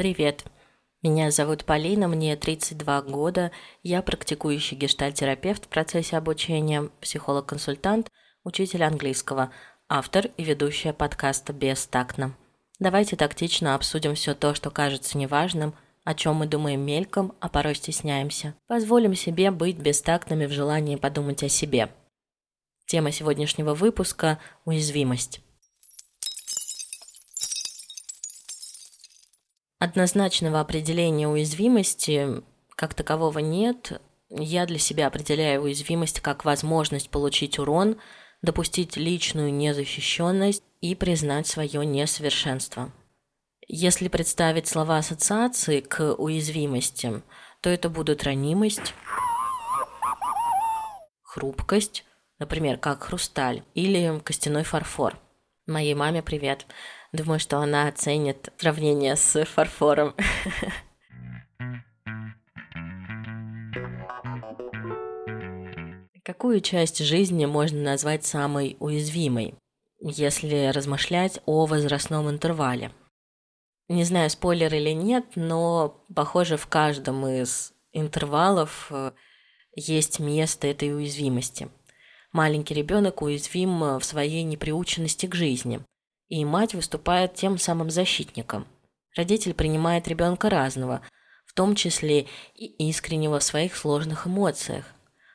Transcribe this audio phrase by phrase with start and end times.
[0.00, 0.44] Привет.
[1.02, 3.50] Меня зовут Полина, мне 32 года,
[3.82, 8.08] я практикующий гештальтерапевт в процессе обучения, психолог-консультант,
[8.42, 9.50] учитель английского,
[9.90, 12.34] автор и ведущая подкаста «Бестактно».
[12.78, 15.74] Давайте тактично обсудим все то, что кажется неважным,
[16.04, 18.54] о чем мы думаем мельком, а порой стесняемся.
[18.68, 21.90] Позволим себе быть бестактными в желании подумать о себе.
[22.86, 25.42] Тема сегодняшнего выпуска– уязвимость.
[29.80, 32.42] Однозначного определения уязвимости
[32.76, 34.02] как такового нет.
[34.28, 37.96] Я для себя определяю уязвимость как возможность получить урон,
[38.42, 42.92] допустить личную незащищенность и признать свое несовершенство.
[43.68, 47.22] Если представить слова ассоциации к уязвимости,
[47.62, 48.92] то это будут ранимость,
[51.22, 52.04] хрупкость,
[52.38, 55.16] например, как хрусталь или костяной фарфор.
[55.66, 56.66] Моей маме привет.
[57.12, 60.14] Думаю, что она оценит сравнение с фарфором.
[66.22, 69.54] Какую часть жизни можно назвать самой уязвимой,
[69.98, 72.92] если размышлять о возрастном интервале?
[73.88, 79.10] Не знаю, спойлер или нет, но, похоже, в каждом из интервалов э,
[79.74, 81.68] есть место этой уязвимости.
[82.30, 85.80] Маленький ребенок уязвим в своей неприученности к жизни
[86.30, 88.66] и мать выступает тем самым защитником.
[89.16, 91.02] Родитель принимает ребенка разного,
[91.44, 94.86] в том числе и искреннего в своих сложных эмоциях.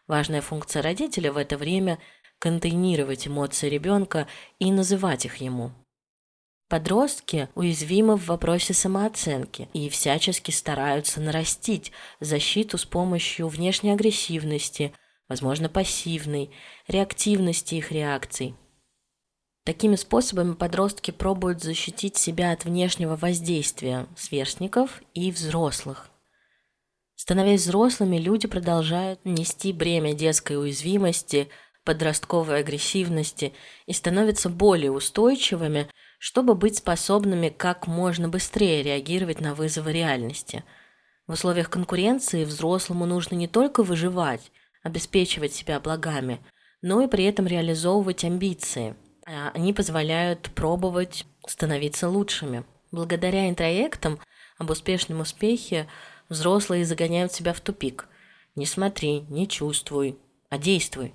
[0.08, 2.00] Важная функция родителя в это время–
[2.40, 4.28] контейнировать эмоции ребенка
[4.60, 5.72] и называть их ему.
[6.68, 14.94] Подростки уязвимы в вопросе самооценки и всячески стараются нарастить защиту с помощью внешней агрессивности,
[15.28, 16.52] возможно, пассивной,
[16.88, 18.56] реактивности их реакций–
[19.66, 26.12] Такими способами подростки пробуют защитить себя от внешнего воздействия сверстников и взрослых.
[27.16, 31.50] Становясь взрослыми, люди продолжают нести бремя детской уязвимости,
[31.84, 33.54] подростковой агрессивности
[33.88, 35.90] и становятся более устойчивыми,
[36.20, 40.64] чтобы быть способными как можно быстрее реагировать на вызовы реальности.
[41.26, 44.52] В условиях конкуренции взрослому нужно не только выживать,
[44.84, 46.40] обеспечивать себя благами,
[46.84, 52.64] но и при этом реализовывать амбиции– они позволяют пробовать становиться лучшими.
[52.92, 54.20] Благодаря интроектам
[54.58, 55.88] об успешном успехе
[56.30, 58.08] взрослые загоняют себя в тупик.
[58.56, 60.18] Не смотри, не чувствуй,
[60.50, 61.14] а действуй.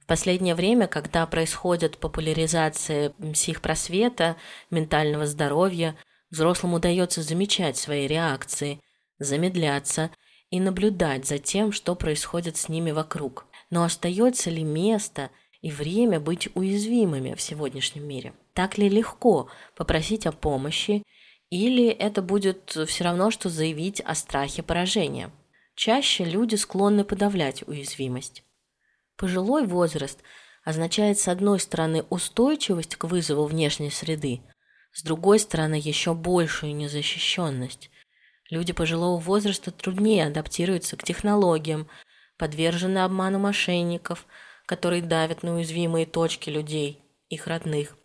[0.00, 4.36] В последнее время, когда происходит популяризация психпросвета,
[4.70, 5.96] ментального здоровья,
[6.30, 8.80] взрослым удается замечать свои реакции,
[9.18, 10.10] замедляться
[10.50, 13.46] и наблюдать за тем, что происходит с ними вокруг.
[13.70, 15.30] Но остается ли место–
[15.64, 18.34] и время быть уязвимыми в сегодняшнем мире.
[18.52, 21.02] Так ли легко попросить о помощи,
[21.48, 25.30] или это будет все равно, что заявить о страхе поражения?
[25.74, 28.44] Чаще люди склонны подавлять уязвимость.
[29.16, 30.18] Пожилой возраст
[30.64, 34.42] означает, с одной стороны, устойчивость к вызову внешней среды,
[34.92, 37.88] с другой стороны, еще большую незащищенность.
[38.50, 41.88] Люди пожилого возраста труднее адаптируются к технологиям,
[42.36, 44.26] подвержены обману мошенников–
[44.66, 47.96] которые давят на уязвимые точки людей, их родных.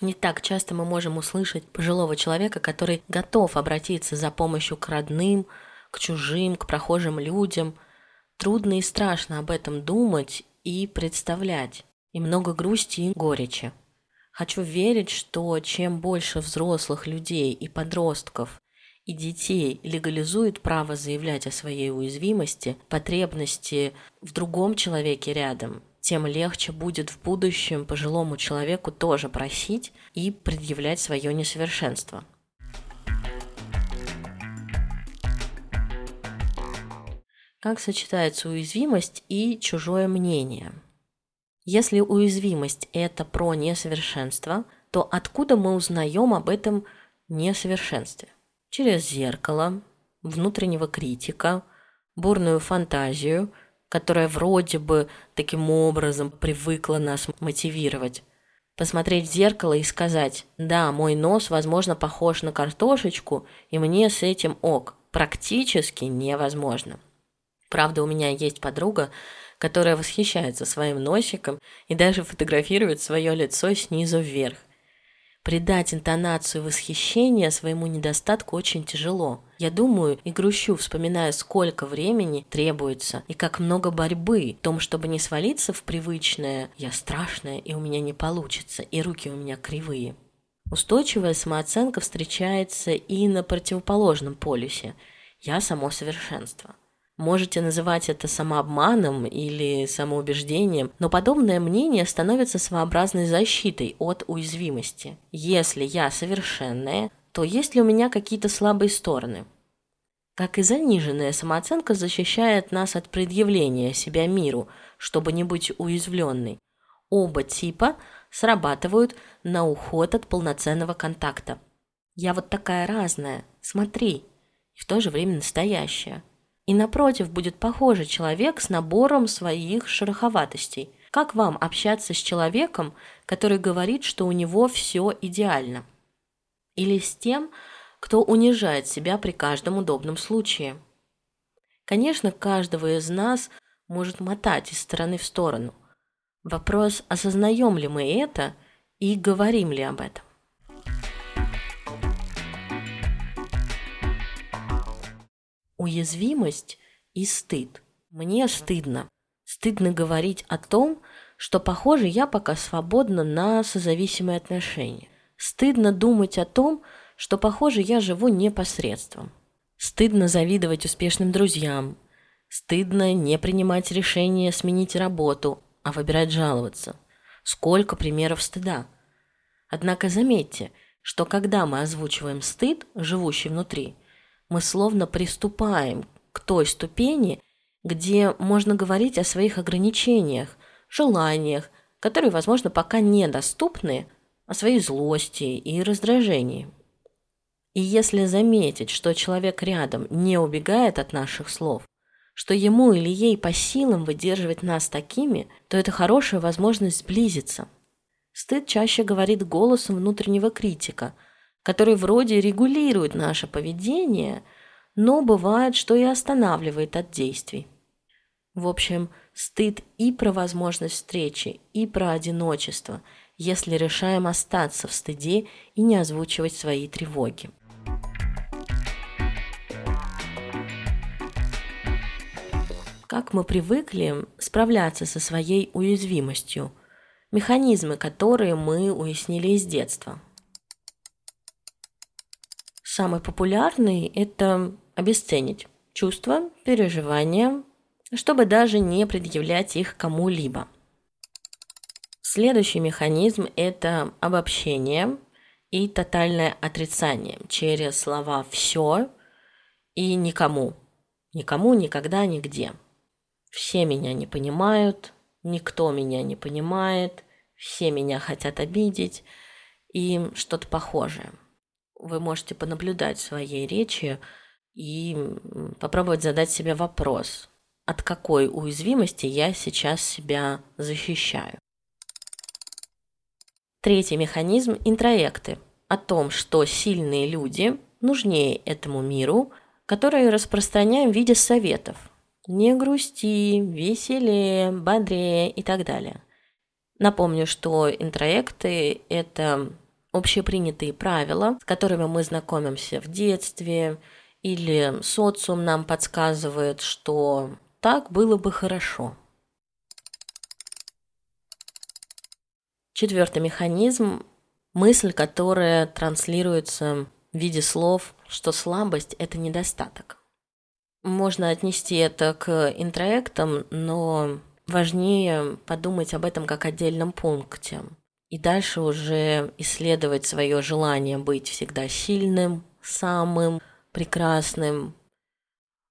[0.00, 5.46] Не так часто мы можем услышать пожилого человека, который готов обратиться за помощью к родным,
[5.90, 7.74] к чужим, к прохожим людям.
[8.38, 11.84] Трудно и страшно об этом думать и представлять.
[12.12, 13.72] И много грусти и горечи.
[14.32, 18.59] Хочу верить, что чем больше взрослых людей и подростков
[19.10, 26.70] и детей легализует право заявлять о своей уязвимости, потребности в другом человеке рядом, тем легче
[26.70, 32.24] будет в будущем пожилому человеку тоже просить и предъявлять свое несовершенство.
[37.58, 40.70] Как сочетается уязвимость и чужое мнение?
[41.64, 46.84] Если уязвимость– это про несовершенство, то откуда мы узнаем об этом
[47.28, 48.28] несовершенстве?
[48.70, 49.82] Через зеркало,
[50.22, 51.62] внутреннего критика,
[52.16, 53.52] бурную фантазию,
[53.88, 58.22] которая вроде бы таким образом привыкла нас мотивировать.
[58.76, 64.22] Посмотреть в зеркало и сказать «Да, мой нос, возможно, похож на картошечку, и мне с
[64.22, 64.94] этим ок».
[65.10, 67.00] Практически невозможно.
[67.68, 69.10] Правда, у меня есть подруга,
[69.58, 71.58] которая восхищается своим носиком
[71.88, 74.56] и даже фотографирует свое лицо снизу вверх.
[75.42, 79.42] Придать интонацию восхищения своему недостатку очень тяжело.
[79.58, 85.08] Я думаю и грущу, вспоминая, сколько времени требуется и как много борьбы в том, чтобы
[85.08, 89.56] не свалиться в привычное «я страшная и у меня не получится, и руки у меня
[89.56, 90.14] кривые».
[90.70, 94.94] Устойчивая самооценка встречается и на противоположном полюсе
[95.40, 96.76] «я само совершенство».
[97.20, 105.18] Можете называть это самообманом или самоубеждением, но подобное мнение становится своеобразной защитой от уязвимости.
[105.30, 109.44] Если я совершенная, то есть ли у меня какие-то слабые стороны?
[110.34, 116.58] Как и заниженная самооценка защищает нас от предъявления себя миру, чтобы не быть уязвленной.
[117.10, 117.96] Оба типа
[118.30, 121.58] срабатывают на уход от полноценного контакта.
[122.14, 124.24] Я вот такая разная, смотри,
[124.74, 126.22] и в то же время настоящая.
[126.66, 130.90] И напротив будет похожий человек с набором своих шероховатостей.
[131.10, 132.94] Как вам общаться с человеком,
[133.26, 135.84] который говорит, что у него все идеально?
[136.76, 137.50] Или с тем,
[137.98, 140.76] кто унижает себя при каждом удобном случае?
[141.84, 143.50] Конечно, каждого из нас
[143.88, 145.74] может мотать из стороны в сторону.
[146.44, 148.54] Вопрос, осознаем ли мы это
[149.00, 150.24] и говорим ли об этом.
[155.80, 156.76] Уязвимость
[157.14, 157.82] и стыд.
[158.10, 159.08] Мне стыдно.
[159.46, 161.00] Стыдно говорить о том,
[161.38, 165.08] что, похоже, я пока свободна на созависимые отношения.
[165.38, 166.82] Стыдно думать о том,
[167.16, 169.32] что, похоже, я живу непосредством.
[169.78, 171.96] Стыдно завидовать успешным друзьям.
[172.50, 176.94] Стыдно не принимать решение сменить работу, а выбирать жаловаться.
[177.42, 178.86] Сколько примеров стыда.
[179.70, 183.96] Однако заметьте, что когда мы озвучиваем стыд, живущий внутри,
[184.50, 187.40] мы словно приступаем к той ступени,
[187.82, 190.58] где можно говорить о своих ограничениях,
[190.88, 191.70] желаниях,
[192.00, 194.06] которые, возможно, пока недоступны,
[194.46, 196.68] о своей злости и раздражении.
[197.72, 201.84] И если заметить, что человек рядом не убегает от наших слов,
[202.34, 207.68] что ему или ей по силам выдерживать нас такими, то это хорошая возможность сблизиться.
[208.32, 211.14] Стыд чаще говорит голосом внутреннего критика–
[211.62, 214.42] который вроде регулирует наше поведение,
[214.94, 217.66] но бывает, что и останавливает от действий.
[218.54, 223.02] В общем, стыд и про возможность встречи, и про одиночество,
[223.36, 227.50] если решаем остаться в стыде и не озвучивать свои тревоги.
[233.06, 236.72] Как мы привыкли справляться со своей уязвимостью,
[237.32, 240.20] механизмы, которые мы уяснили из детства–
[242.92, 247.62] Самый популярный– это обесценить чувства, переживания,
[248.12, 250.66] чтобы даже не предъявлять их кому-либо.
[252.20, 255.18] Следующий механизм– это обобщение
[255.70, 259.08] и тотальное отрицание через слова «все»
[259.94, 260.74] и «никому».
[261.32, 262.72] Никому, никогда, нигде.
[263.52, 265.12] Все меня не понимают,
[265.44, 267.22] никто меня не понимает,
[267.54, 269.22] все меня хотят обидеть
[269.92, 271.30] и что-то похожее–
[272.00, 274.18] вы можете понаблюдать в своей речи
[274.74, 275.16] и
[275.78, 277.48] попробовать задать себе вопрос,
[277.86, 281.58] от какой уязвимости я сейчас себя защищаю.
[283.82, 285.58] Третий механизм– интроекты.
[285.88, 289.50] О том, что сильные люди нужнее этому миру,
[289.86, 291.96] которые распространяем в виде советов.
[292.46, 296.22] Не грусти, веселее, бодрее и так далее.
[296.98, 299.72] Напомню, что интроекты– это
[300.12, 303.98] общепринятые правила, с которыми мы знакомимся в детстве,
[304.42, 307.50] или социум нам подсказывает, что
[307.80, 309.16] так было бы хорошо.
[312.92, 314.24] Четвертый механизм–
[314.74, 320.18] мысль, которая транслируется в виде слов, что слабость– это недостаток.
[321.02, 327.82] Можно отнести это к интроектам, но важнее подумать об этом как отдельном пункте–
[328.30, 333.60] и дальше уже исследовать свое желание быть всегда сильным, самым
[333.92, 334.94] прекрасным.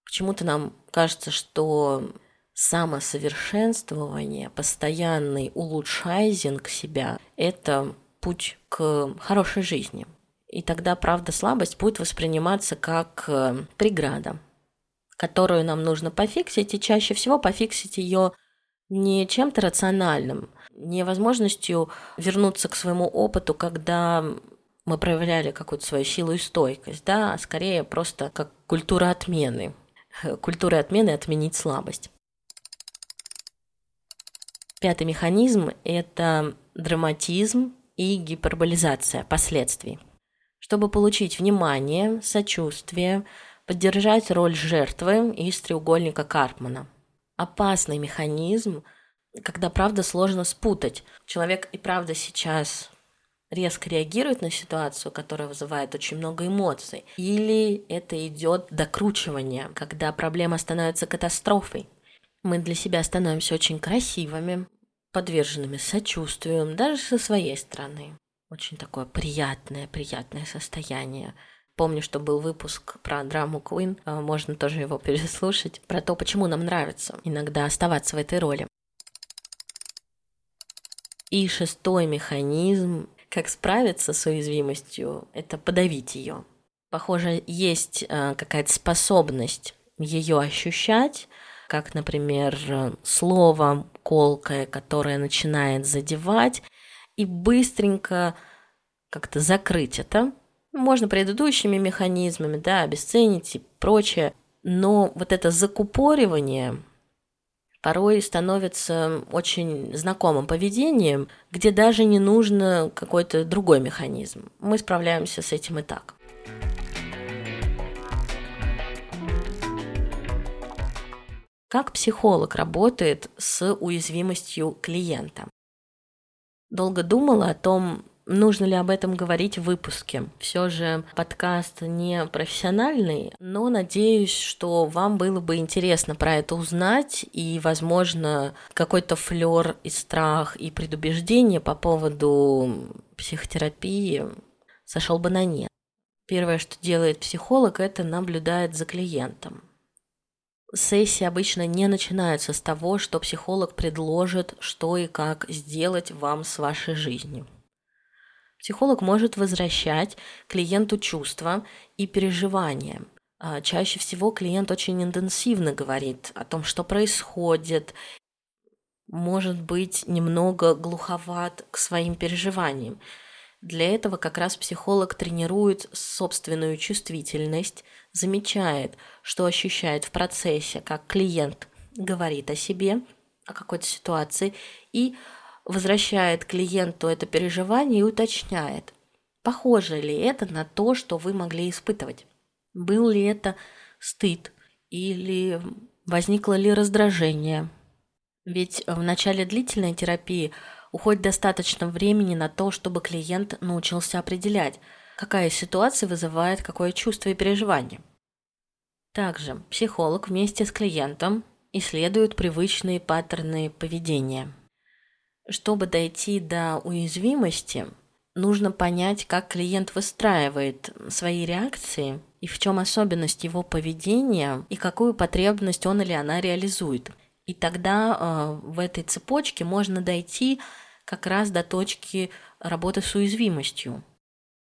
[0.06, 2.12] Почему-то нам кажется, что
[2.54, 10.08] самосовершенствование, постоянный улучшайзинг себя– это путь к хорошей жизни.
[10.48, 14.40] И тогда, правда, слабость будет восприниматься как э, преграда,
[15.16, 18.32] которую нам нужно пофиксить, и чаще всего пофиксить ее
[18.90, 24.24] не чем-то рациональным, невозможностью вернуться к своему опыту, когда
[24.86, 29.76] мы проявляли какую-то свою силу и стойкость, да, а скорее просто как культура отмены.
[30.42, 32.10] Культура отмены– отменить слабость.
[34.82, 40.00] Пятый механизм– это драматизм и гиперболизация последствий.
[40.58, 43.26] Чтобы получить внимание, сочувствие,
[43.66, 46.88] поддержать роль жертвы из треугольника Карпмана.
[47.36, 48.84] Опасный механизм–
[49.44, 51.04] когда правда сложно спутать.
[51.26, 52.90] Человек и правда сейчас
[53.52, 60.58] резко реагирует на ситуацию, которая вызывает очень много эмоций, или это идет докручивание, когда проблема
[60.58, 61.88] становится катастрофой.
[62.44, 64.68] Мы для себя становимся очень красивыми,
[65.12, 68.18] подверженными сочувствием, даже со своей стороны.
[68.50, 71.36] Очень такое приятное, приятное состояние.
[71.76, 76.48] Помню, что был выпуск про драму Queen, а, можно тоже его переслушать, про то, почему
[76.48, 78.68] нам нравится иногда оставаться в этой роли.
[81.30, 86.44] И шестой механизм, как справиться с уязвимостью, это подавить ее.
[86.90, 91.28] Похоже, есть а, какая-то способность ее ощущать,
[91.68, 92.58] как, например,
[93.04, 96.64] слово колкое, которое начинает задевать,
[97.16, 98.34] и быстренько
[99.12, 100.32] как-то закрыть это.
[100.72, 104.34] Можно предыдущими механизмами, да, обесценить и прочее,
[104.64, 106.78] но вот это закупоривание
[107.82, 114.52] порой становится очень знакомым поведением, где даже не нужно какой-то другой механизм.
[114.60, 116.16] Мы справляемся с этим и так.
[121.70, 125.48] Как психолог работает с уязвимостью клиента?
[126.72, 130.26] Долго думала о том, нужно ли об этом говорить в выпуске.
[130.40, 137.26] Все же подкаст не профессиональный, но надеюсь, что вам было бы интересно про это узнать
[137.34, 144.26] и, возможно, какой-то флер и страх и предубеждение по поводу психотерапии
[144.86, 145.70] сошел бы на нет.
[146.28, 149.64] Первое, что делает психолог, это наблюдает за клиентом.
[150.76, 156.60] Сессии обычно не начинаются с того, что психолог предложит, что и как сделать вам с
[156.60, 157.48] вашей жизнью.
[158.60, 161.66] Психолог может возвращать клиенту чувства
[161.98, 163.02] и переживания.
[163.40, 167.94] А чаще всего клиент очень интенсивно говорит о том, что происходит,
[169.08, 173.00] может быть немного глуховат к своим переживаниям.
[173.62, 181.70] Для этого как раз психолог тренирует собственную чувствительность, замечает, что ощущает в процессе, как клиент
[181.96, 183.02] говорит о себе,
[183.46, 184.54] о какой-то ситуации,
[184.92, 185.16] и
[185.70, 188.94] возвращает клиенту это переживание и уточняет,
[189.44, 192.26] похоже ли это на то, что вы могли испытывать.
[192.74, 193.56] Был ли это
[194.00, 194.52] стыд
[194.90, 195.62] или
[196.06, 197.70] возникло ли раздражение.
[198.46, 200.52] Ведь в начале длительной терапии–
[200.92, 204.80] уходит достаточно времени на то, чтобы клиент научился определять,
[205.18, 208.02] какая ситуация вызывает какое чувство и переживание.
[209.14, 214.54] Также психолог вместе с клиентом исследует привычные паттерны поведения.
[215.50, 217.88] Чтобы дойти до уязвимости,
[218.36, 225.14] нужно понять, как клиент выстраивает свои реакции и в чем особенность его поведения и какую
[225.14, 227.12] потребность он или она реализует–
[227.50, 230.62] и тогда э, в этой цепочке можно дойти
[231.04, 232.30] как раз до точки
[232.60, 234.04] работы с уязвимостью.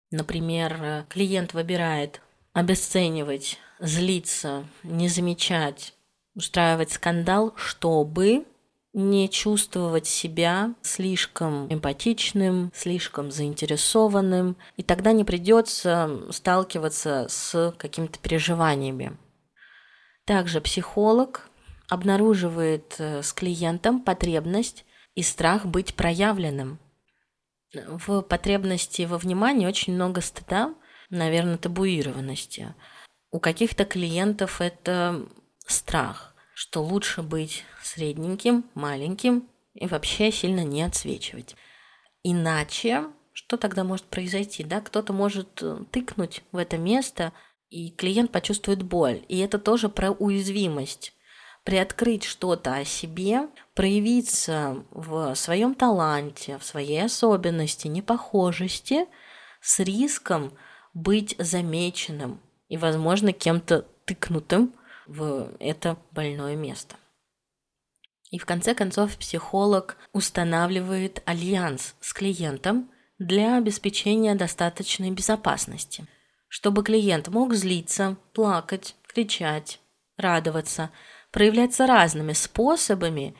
[0.10, 2.22] Например, клиент выбирает
[2.54, 5.96] обесценивать, злиться, не замечать,
[6.34, 8.46] устраивать скандал, чтобы
[8.94, 19.18] не чувствовать себя слишком эмпатичным, слишком заинтересованным, и тогда не придется сталкиваться с какими-то переживаниями.
[20.26, 21.50] Также психолог
[21.90, 26.80] обнаруживает э, с клиентом потребность и страх быть проявленным.
[27.74, 30.74] В потребности во внимании очень много стыда,
[31.10, 32.74] наверное, табуированности.
[33.32, 35.26] У каких-то клиентов это
[35.66, 41.56] страх, что лучше быть средненьким, маленьким и вообще сильно не отсвечивать.
[42.24, 44.64] Иначе что тогда может произойти?
[44.64, 44.82] Да?
[44.82, 47.32] Кто-то может э, тыкнуть в это место,
[47.70, 49.24] и клиент почувствует боль.
[49.28, 51.14] И это тоже про уязвимость
[51.64, 59.06] приоткрыть что-то о себе, проявиться в своем таланте, в своей особенности, непохожести
[59.62, 60.54] с риском
[60.96, 64.74] быть замеченным и, возможно, кем-то тыкнутым
[65.08, 66.96] в это больное место.
[68.30, 76.06] И в конце концов психолог устанавливает альянс с клиентом для обеспечения достаточной безопасности,
[76.48, 79.80] чтобы клиент мог злиться, плакать, кричать,
[80.18, 80.92] радоваться–
[81.32, 83.36] проявляться разными способами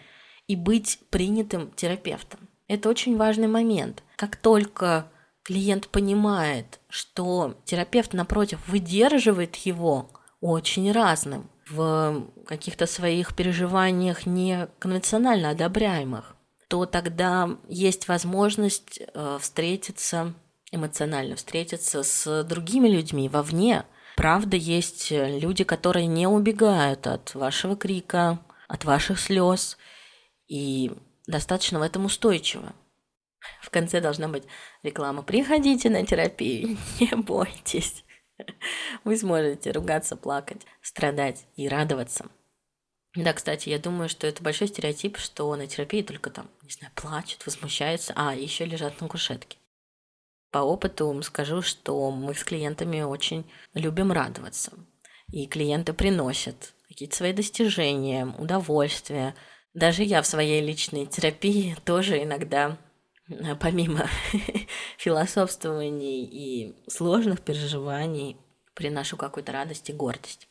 [0.48, 2.48] и быть принятым терапевтом.
[2.68, 4.04] Это очень важный момент.
[4.16, 5.10] Как только
[5.44, 10.10] клиент понимает, что терапевт, напротив, выдерживает его
[10.42, 16.36] очень разным, в каких-то своих переживаниях не конвенционально одобряемых,
[16.68, 20.34] то тогда есть возможность э, встретиться
[20.72, 23.86] эмоционально, встретиться с другими людьми вовне,
[24.18, 29.78] Правда, есть э, люди, которые не убегают от вашего крика, от ваших слез,
[30.48, 30.92] и
[31.28, 32.74] достаточно в этом устойчиво.
[33.62, 34.44] В конце должна быть
[34.82, 35.22] реклама.
[35.22, 38.04] Приходите на терапию, не бойтесь.
[39.04, 42.30] Вы сможете ругаться, плакать, страдать и радоваться.
[43.16, 46.94] Да, кстати, я думаю, что это большой стереотип, что на терапии только там, не знаю,
[46.96, 49.58] плачут, возмущаются, а еще лежат на кушетке.
[50.52, 54.72] По опыту скажу, что мы с клиентами очень любим радоваться.
[55.32, 59.36] И клиенты приносят какие-то свои достижения, удовольствия.
[59.74, 62.78] Даже я в своей личной терапии тоже иногда,
[63.60, 64.08] помимо
[64.98, 68.38] философствований и сложных переживаний,
[68.74, 70.48] приношу какую-то радость и гордость.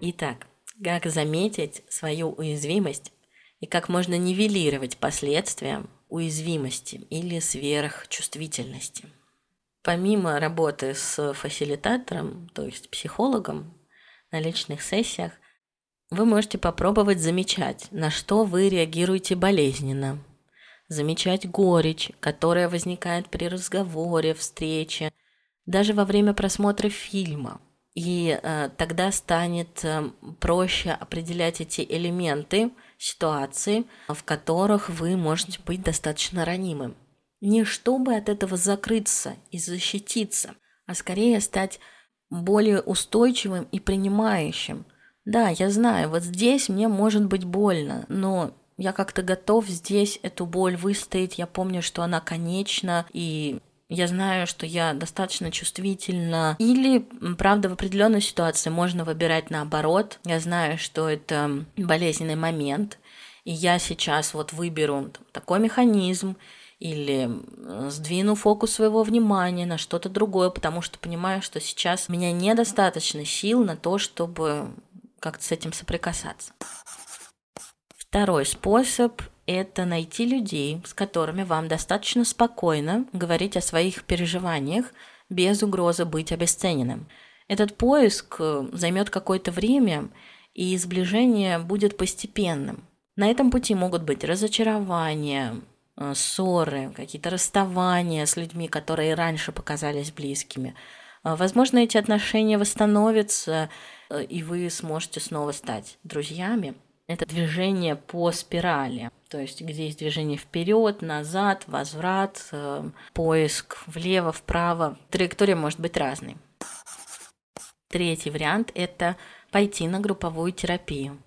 [0.00, 0.46] Итак,
[0.82, 3.12] как заметить свою уязвимость
[3.60, 9.04] и как можно нивелировать последствия уязвимости или сверхчувствительности.
[9.82, 13.74] Помимо работы с фасилитатором, то есть психологом
[14.30, 15.32] на личных сессиях,
[16.10, 20.18] вы можете попробовать замечать, на что вы реагируете болезненно,
[20.88, 25.12] замечать горечь, которая возникает при разговоре, встрече,
[25.66, 27.60] даже во время просмотра фильма–
[27.94, 35.82] и э, тогда станет э, проще определять эти элементы ситуации, в которых вы можете быть
[35.82, 36.96] достаточно ранимым.
[37.40, 40.54] Не чтобы от этого закрыться и защититься,
[40.86, 41.80] а скорее стать
[42.28, 44.84] более устойчивым и принимающим.
[45.30, 50.44] Да, я знаю, вот здесь мне может быть больно, но я как-то готов здесь эту
[50.44, 51.38] боль выстоять.
[51.38, 56.56] Я помню, что она конечна, и я знаю, что я достаточно чувствительна.
[56.58, 57.06] Или,
[57.38, 60.18] правда, в определенной ситуации можно выбирать наоборот.
[60.24, 62.98] Я знаю, что это болезненный момент,
[63.44, 66.34] и я сейчас вот выберу такой механизм,
[66.80, 67.30] или
[67.90, 73.24] сдвину фокус своего внимания на что-то другое, потому что понимаю, что сейчас у меня недостаточно
[73.26, 74.70] сил на то, чтобы
[75.20, 76.52] как-то с этим соприкасаться.
[77.96, 84.86] Второй способ это найти людей, с которыми вам достаточно спокойно говорить о своих переживаниях
[85.28, 87.06] без угрозы быть обесцененным.
[87.48, 90.08] Этот поиск э, займет какое-то время,
[90.54, 92.84] и сближение будет постепенным.
[93.16, 95.56] На этом пути могут быть разочарования,
[95.96, 100.74] э, ссоры, какие-то расставания с людьми, которые раньше показались близкими.
[101.24, 103.70] Э, возможно, эти отношения восстановятся,
[104.28, 106.74] и вы сможете снова стать друзьями.
[107.10, 109.10] Это движение по спирали.
[109.30, 114.96] То есть, где есть движение вперед, назад, возврат, э, поиск влево, вправо.
[115.10, 116.36] Траектория может быть разной.
[117.88, 119.16] Третий вариант– это
[119.50, 121.20] пойти на групповую терапию.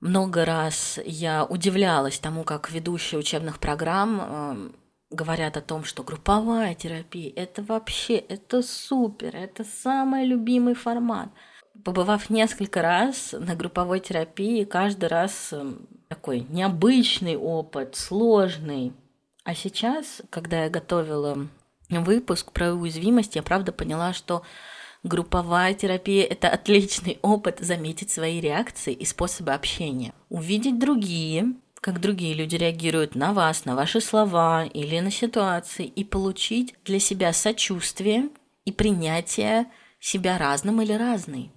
[0.00, 4.70] Много раз я удивлялась тому, как ведущие учебных программ э,
[5.12, 11.28] говорят о том, что групповая терапия– это вообще, это супер, это самый любимый формат–
[11.84, 18.92] побывав несколько раз на групповой терапии, каждый раз эм, такой необычный опыт, сложный.
[19.44, 21.48] А сейчас, когда я готовила
[21.88, 24.42] выпуск про уязвимость, я правда поняла, что
[25.02, 30.12] групповая терапия– это отличный опыт заметить свои реакции и способы общения.
[30.28, 36.04] Увидеть другие, как другие люди реагируют на вас, на ваши слова или на ситуации, и
[36.04, 38.30] получить для себя сочувствие
[38.64, 39.66] и принятие
[40.00, 41.50] себя разным или разной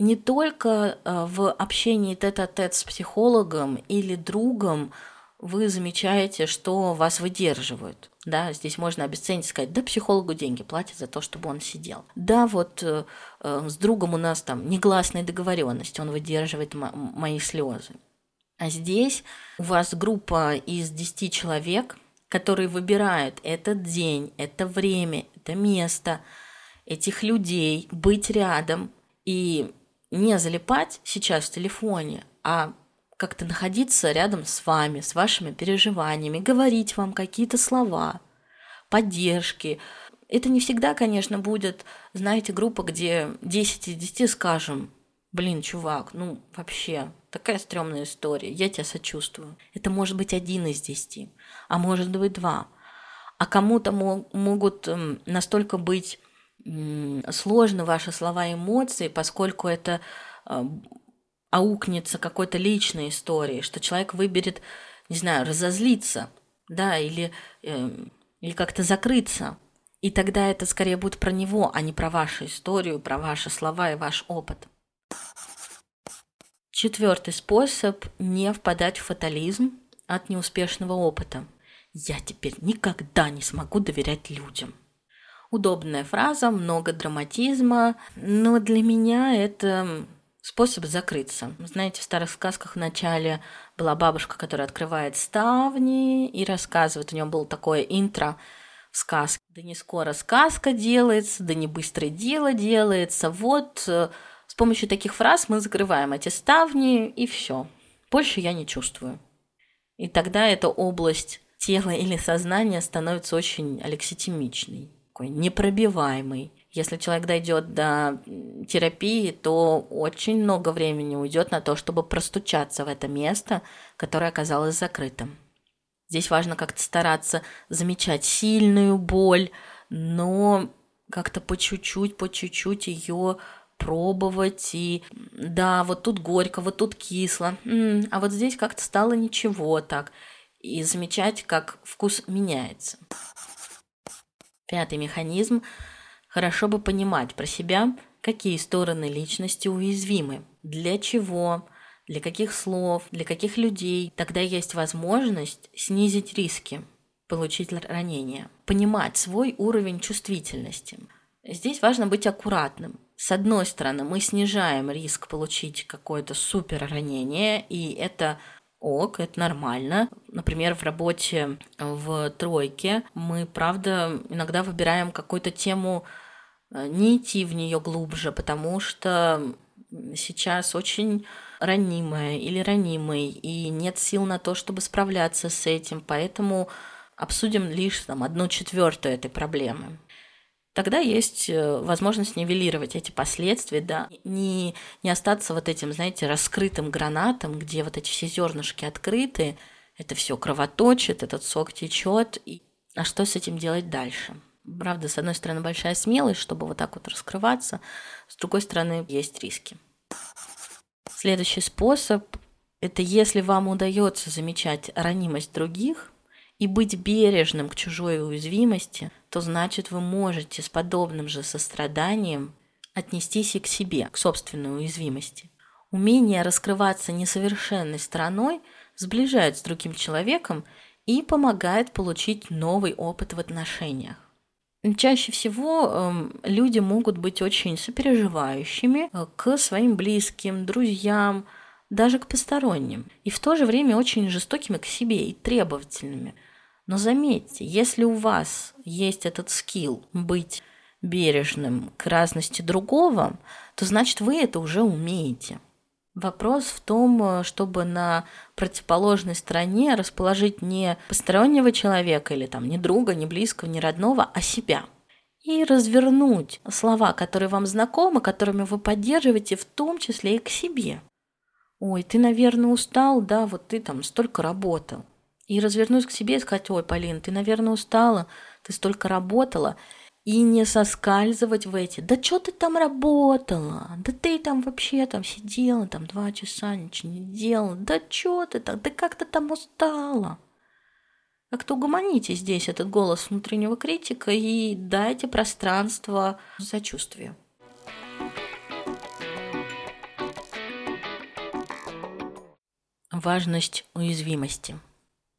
[0.00, 4.92] не только э, в общении тет-а-тет с психологом или другом
[5.38, 8.10] вы замечаете, что вас выдерживают.
[8.24, 12.04] Да, здесь можно обесценить, сказать, да, психологу деньги платят за то, чтобы он сидел.
[12.14, 13.04] Да, вот э,
[13.40, 17.92] э с другом у нас там негласная договоренность, он выдерживает мои слезы.
[18.60, 19.24] А здесь
[19.56, 21.96] у вас группа из 10 человек,
[22.28, 26.20] которые выбирают этот день, это время, это место,
[26.84, 28.92] этих людей, быть рядом
[29.24, 29.72] и
[30.10, 32.74] не залипать сейчас в телефоне, а
[33.16, 38.20] как-то находиться рядом с вами, с вашими переживаниями, говорить вам какие-то слова,
[38.90, 39.78] поддержки.
[40.28, 44.90] Это не всегда, конечно, будет, знаете, группа, где 10 из 10 скажем,
[45.32, 49.56] блин, чувак, ну вообще, такая стрёмная история, я тебя сочувствую.
[49.74, 51.32] Это может быть один из десяти,
[51.68, 52.68] а может быть два.
[53.38, 56.18] А кому-то могут эм, настолько быть
[57.30, 60.00] сложны ваши слова и эмоции, поскольку это
[60.46, 60.62] э,
[61.50, 64.60] аукнется какой-то личной историей, что человек выберет,
[65.08, 66.30] не знаю, разозлиться,
[66.68, 67.90] да, или, э,
[68.40, 69.56] или как-то закрыться.
[70.00, 73.92] И тогда это скорее будет про него, а не про вашу историю, про ваши слова
[73.92, 74.68] и ваш опыт.
[76.82, 81.44] Четвертый способ– не впадать в фатализм от неуспешного опыта.
[81.92, 84.72] Я теперь никогда не смогу доверять людям.
[85.50, 90.06] Удобная фраза, много драматизма, но для меня это
[90.40, 91.52] способ закрыться.
[91.58, 93.42] Знаете, в старых сказках в начале
[93.76, 97.12] была бабушка, которая открывает ставни и рассказывает.
[97.12, 98.38] У нее было такое интро
[98.90, 99.44] в сказке.
[99.50, 103.28] Да не скоро сказка делается, да не быстро дело делается.
[103.28, 104.08] Вот э,
[104.60, 107.66] помощью таких фраз мы закрываем эти ставни и все.
[108.10, 109.18] Больше я не чувствую.
[109.96, 116.52] И тогда эта область тела или сознания становится очень алекситимичной, такой непробиваемой.
[116.72, 118.22] Если человек дойдет до
[118.68, 123.62] терапии, то очень много времени уйдет на то, чтобы простучаться в это место,
[123.96, 125.38] которое оказалось закрытым.
[126.10, 129.52] Здесь важно как-то стараться замечать сильную боль,
[129.88, 130.68] но
[131.10, 133.38] как-то по чуть-чуть, по чуть-чуть ее
[133.80, 137.56] пробовать и да, вот тут горько, вот тут кисло,
[138.10, 140.12] а вот здесь как-то стало ничего так
[140.60, 142.98] и замечать, как вкус меняется.
[144.68, 145.62] Пятый механизм
[146.30, 151.68] Хорошо бы понимать про себя, какие стороны личности уязвимы, для чего,
[152.06, 154.12] для каких слов, для каких людей.
[154.14, 156.82] Тогда есть возможность снизить риски,
[157.26, 161.00] получить ранение, понимать свой уровень чувствительности.
[161.42, 163.00] Здесь важно быть аккуратным.
[163.20, 168.38] С одной стороны, мы снижаем риск получить какое-то супер ранение, и это
[168.78, 170.08] ок, это нормально.
[170.28, 176.04] Например, в работе в тройке мы, правда, иногда выбираем какую-то тему
[176.72, 179.54] Э, не идти в нее глубже, потому что
[180.14, 181.26] сейчас очень
[181.58, 186.68] ранимая или ранимый, и нет сил на то, чтобы справляться с этим, поэтому
[187.16, 189.98] обсудим лишь там, одну четвертую этой проблемы.
[190.72, 196.90] Тогда есть э, возможность нивелировать эти последствия, да, не, не остаться вот этим, знаете, раскрытым
[196.90, 199.58] гранатом, где вот эти все зернышки открыты,
[199.96, 202.62] это все кровоточит, этот сок течет, и
[202.94, 204.36] а что с этим делать дальше?
[204.78, 207.80] Правда, с одной стороны, большая смелость, чтобы вот так вот раскрываться,
[208.28, 209.76] с другой стороны, есть риски.
[211.10, 212.36] Следующий способ–
[212.80, 216.12] это если вам удается замечать ранимость других
[216.58, 222.52] и быть бережным к чужой уязвимости, то значит вы можете с подобным же состраданием
[222.94, 225.50] отнестись и к себе, к собственной уязвимости.
[225.90, 228.60] Умение раскрываться несовершенной стороной
[228.96, 230.64] сближает с другим человеком
[231.06, 234.16] и помогает получить новый опыт в отношениях.
[234.96, 241.44] Чаще всего э, люди могут быть очень сопереживающими э, к своим близким, друзьям,
[241.90, 246.34] даже к посторонним, и в то же время очень жестокими к себе и требовательными.
[246.90, 250.60] Но заметьте, если у вас есть этот скилл быть
[251.02, 253.38] бережным к разности другого,
[253.76, 255.60] то значит вы это уже умеете.
[256.16, 258.24] Вопрос в том, э, чтобы на
[258.56, 264.40] противоположной стороне расположить не постороннего человека или там не друга, не близкого, не родного, а
[264.40, 264.84] себя.
[265.44, 271.02] И развернуть слова, которые вам знакомы, которыми вы поддерживаете, в том числе и к себе.
[271.78, 275.04] Ой, ты, наверное, устал, да, вот ты там столько работал.
[275.50, 278.28] И развернусь к себе и сказать, ой, Полин, ты, наверное, устала,
[278.62, 279.76] ты столько работала
[280.22, 282.00] и не соскальзывать в эти.
[282.00, 283.90] Да что ты там работала?
[283.98, 287.74] Да ты там вообще там сидела там два часа, ничего не делала.
[287.74, 288.78] Да что ты там?
[288.78, 290.38] Да как ты там устала?
[291.50, 297.34] Как-то угомоните здесь этот голос внутреннего критика и дайте пространство сочувствию.
[303.10, 304.78] Важность уязвимости.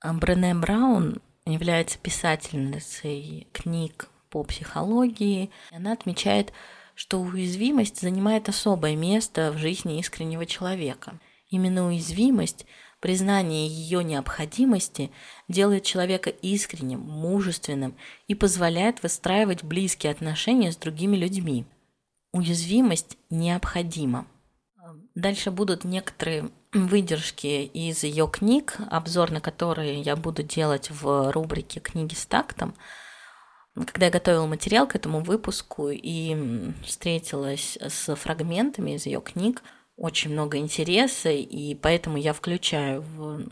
[0.04, 5.52] Брене Браун является писательницей книг по психологии.
[5.72, 6.54] Она отмечает,
[6.96, 11.20] что уязвимость занимает особое место в жизни искреннего человека.
[11.50, 12.66] Именно уязвимость,
[13.00, 15.12] признание ее необходимости
[15.48, 17.96] делает человека искренним, мужественным
[18.28, 21.66] и позволяет выстраивать близкие отношения с другими людьми.
[22.32, 24.26] Уязвимость необходима.
[25.14, 31.80] Дальше будут некоторые выдержки из ее книг, обзор на которые я буду делать в рубрике
[31.80, 32.76] «Книги с тактом».
[33.74, 39.64] Когда я готовила материал к этому выпуску и встретилась с фрагментами из ее книг,
[39.96, 43.48] очень много интереса, и поэтому я включаю в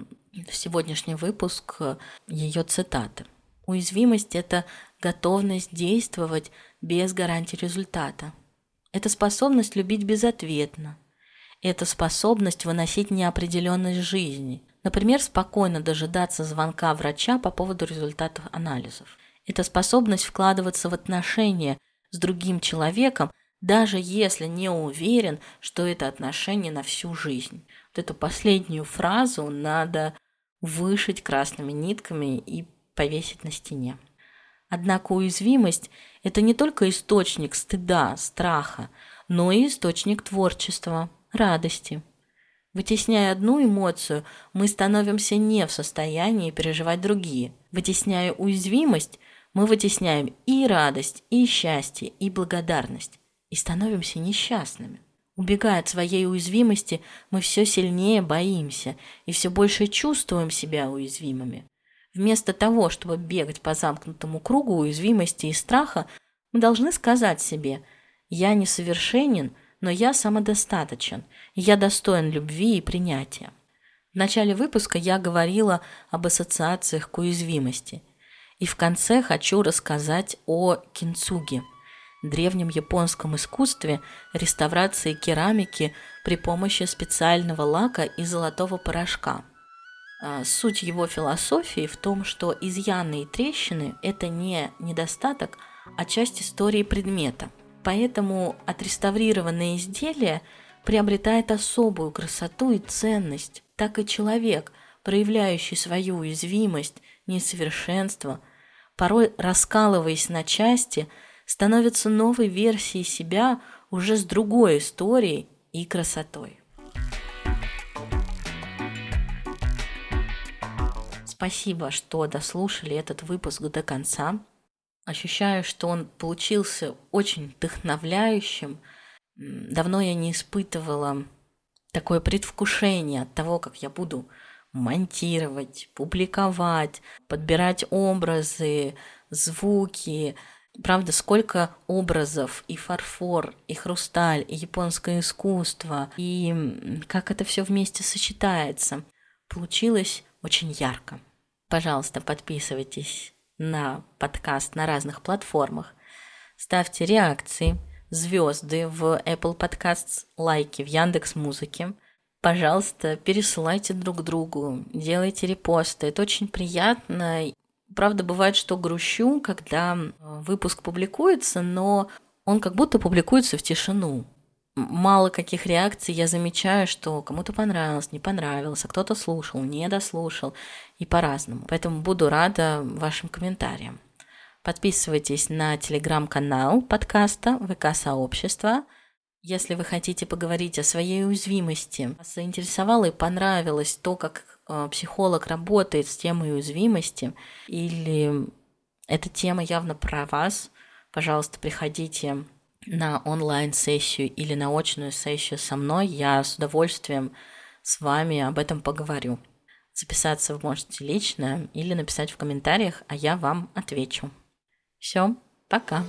[0.52, 1.82] сегодняшний выпуск
[2.28, 3.26] ее цитаты.
[3.66, 4.66] Уязвимость– это
[5.00, 6.52] готовность действовать
[6.82, 8.34] без гарантии результата.
[8.92, 10.98] Это способность любить безответно.
[11.62, 14.64] Это способность выносить неопределенность жизни.
[14.84, 19.18] Например, спокойно дожидаться звонка врача по поводу результатов анализов.
[19.46, 21.78] Это способность вкладываться в отношения
[22.12, 27.66] с другим человеком, даже если не уверен, что это отношение на всю жизнь.
[27.90, 30.14] Вот эту последнюю фразу надо
[30.62, 33.98] вышить красными нитками и повесить на стене.
[34.70, 35.90] Однако уязвимость–
[36.24, 38.90] это не только источник стыда, страха,
[39.28, 41.10] но и источник творчества.
[41.32, 42.02] Радости.
[42.74, 47.52] Вытесняя одну эмоцию, мы становимся не в состоянии переживать другие.
[47.72, 49.20] Вытесняя уязвимость,
[49.54, 55.02] мы вытесняем и радость, и счастье, и благодарность, и становимся несчастными.
[55.36, 61.66] Убегая от своей уязвимости, мы все сильнее боимся и все больше чувствуем себя уязвимыми.
[62.14, 66.08] Вместо того, чтобы бегать по замкнутому кругу уязвимости и страха,
[66.52, 67.82] мы должны сказать себе
[68.30, 71.24] «Я несовершенен, но я самодостаточен,
[71.56, 73.52] я достоин любви и принятия».
[74.14, 78.02] В начале выпуска я говорила об ассоциациях к уязвимости.
[78.58, 81.62] И в конце хочу рассказать о кинцуге–
[82.22, 84.02] древнем японском искусстве
[84.34, 89.44] реставрации керамики при помощи специального лака и золотого порошка.
[90.22, 95.58] А, суть его философии в том, что изъяны и трещины– это не недостаток,
[95.98, 97.50] а часть истории предмета.
[97.84, 100.42] Поэтому отреставрированное изделие
[100.84, 103.64] приобретает особую красоту и ценность.
[103.76, 104.72] Так и человек,
[105.04, 108.42] проявляющий свою уязвимость, несовершенство,
[108.96, 111.08] порой раскалываясь на части–
[111.50, 116.60] становится новой версией себя уже с другой историей и красотой.
[121.26, 124.38] Спасибо, что дослушали этот выпуск до конца.
[125.10, 128.80] Ощущаю, что он получился очень вдохновляющим.
[129.36, 131.26] Давно я не испытывала
[131.92, 134.30] такое предвкушение от того, как я буду
[134.72, 138.94] монтировать, публиковать, подбирать образы,
[139.32, 140.36] звуки,
[140.84, 148.04] Правда, сколько образов, и фарфор, и хрусталь, и японское искусство, и как это все вместе
[148.04, 149.04] сочетается.
[149.48, 151.20] Получилось очень ярко.
[151.68, 155.94] Пожалуйста, подписывайтесь на подкаст на разных платформах,
[156.58, 157.78] ставьте реакции,
[158.10, 161.94] звезды в Apple Podcasts, лайки в Яндекс Музыке.
[162.42, 166.08] Пожалуйста, пересылайте друг другу, делайте репосты.
[166.08, 167.52] Это очень приятно
[167.96, 172.10] Правда, бывает, что грущу, когда выпуск публикуется, но
[172.46, 174.26] он как будто публикуется в тишину.
[174.90, 180.54] Мало каких реакций я замечаю, что кому-то понравилось, не понравилось, а кто-то слушал, не дослушал
[180.98, 181.66] и по-разному.
[181.68, 184.00] Поэтому буду рада вашим комментариям.
[184.64, 188.84] Подписывайтесь на телеграм-канал подкаста ВК-сообщества.
[189.42, 196.08] Если вы хотите поговорить о своей уязвимости, заинтересовало и понравилось то, как Э, психолог работает
[196.08, 197.34] с темой уязвимости,
[197.68, 198.48] или
[199.08, 200.70] эта тема явно про вас,
[201.12, 202.46] пожалуйста, приходите
[202.90, 207.32] на онлайн-сессию или на очную сессию со мной, я с удовольствием
[207.84, 209.40] с вами об этом поговорю.
[209.94, 214.32] Записаться вы можете лично или написать в комментариях, а я вам отвечу.
[214.98, 215.36] Все,
[215.68, 216.04] пока.